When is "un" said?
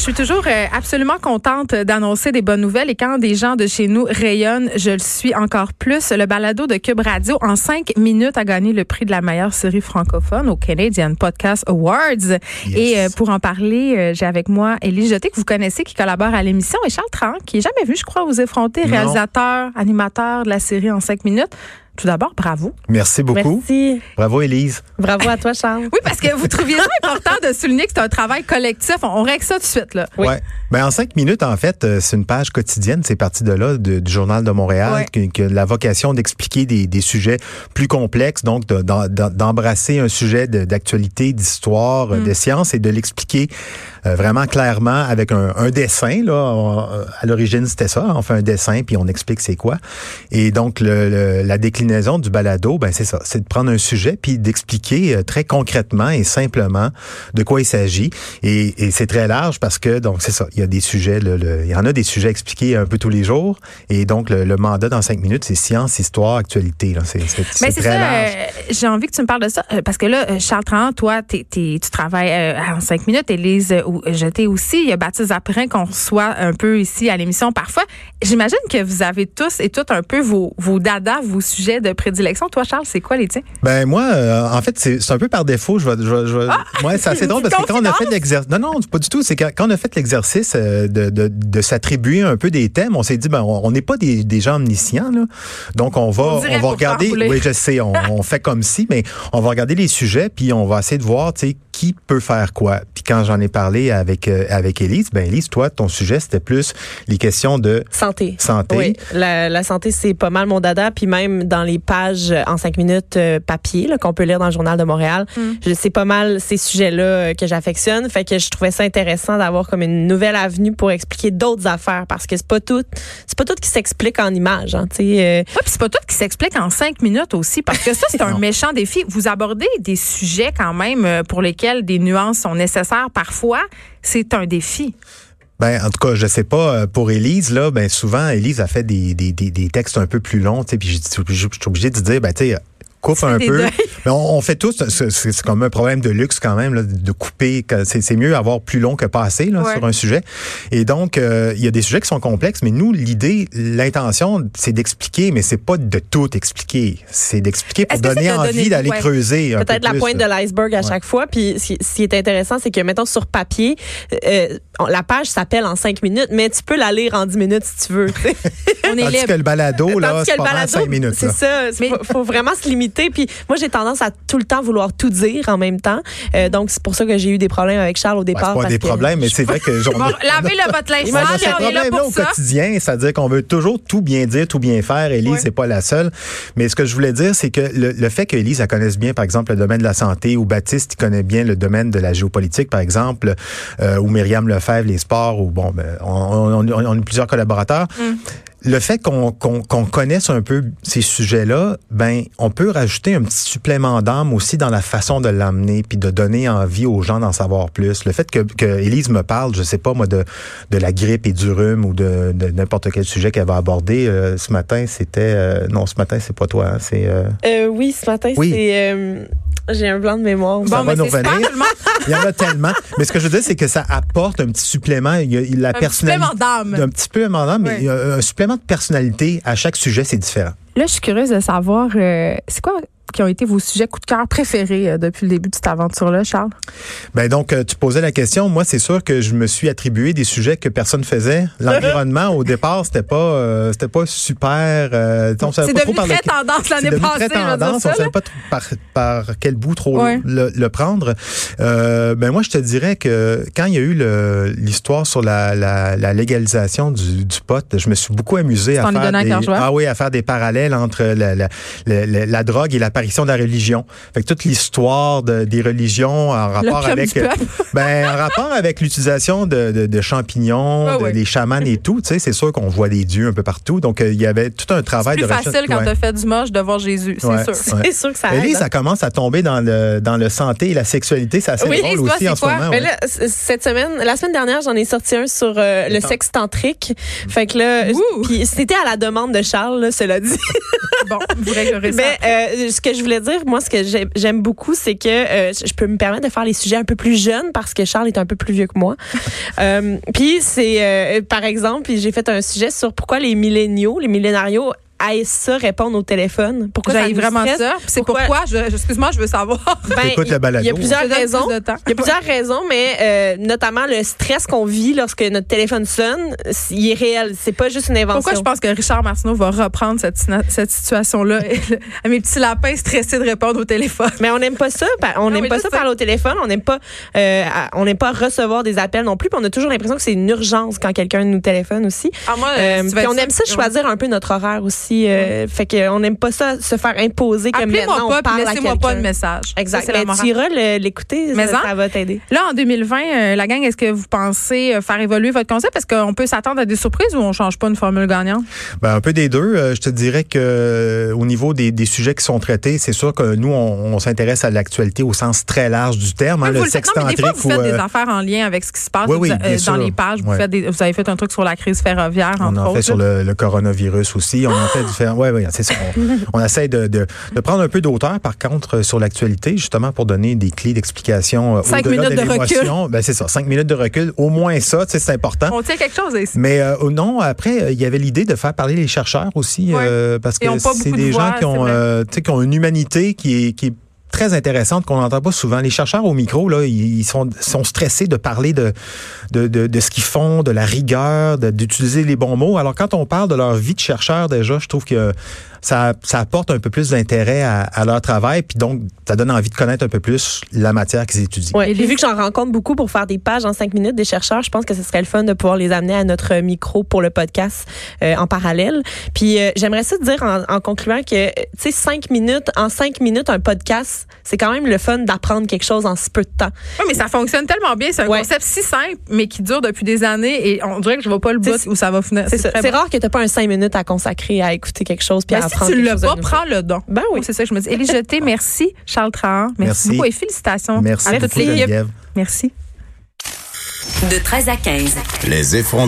28.00-28.08, 39.98-40.08, 45.32-45.52, 45.56-45.70, 48.34-48.42, 53.70-53.78, 62.76-62.86, 76.38-76.52, 79.90-80.02, 85.12-85.18, 92.22-92.36, 128.20-128.36, 134.34-134.46, 139.98-140.06, 143.24-143.38, 145.62-145.70, 149.84-149.92, 200.28-200.42, 203.14-203.22, 219.88-219.98, 224.40-224.46, 225.70-225.72, 226.82-226.88, 228.16-228.20, 273.28-273.32, 274.74-274.82, 285.16-285.26, 296.76-296.84, 298.18-298.26, 302.28-302.42, 333.86-333.96, 348.94-349.00, 361.08-361.16, 367.62-367.68, 396.50-396.58, 399.84-399.88, 413.28-413.40, 418.02-418.06, 423.20-423.28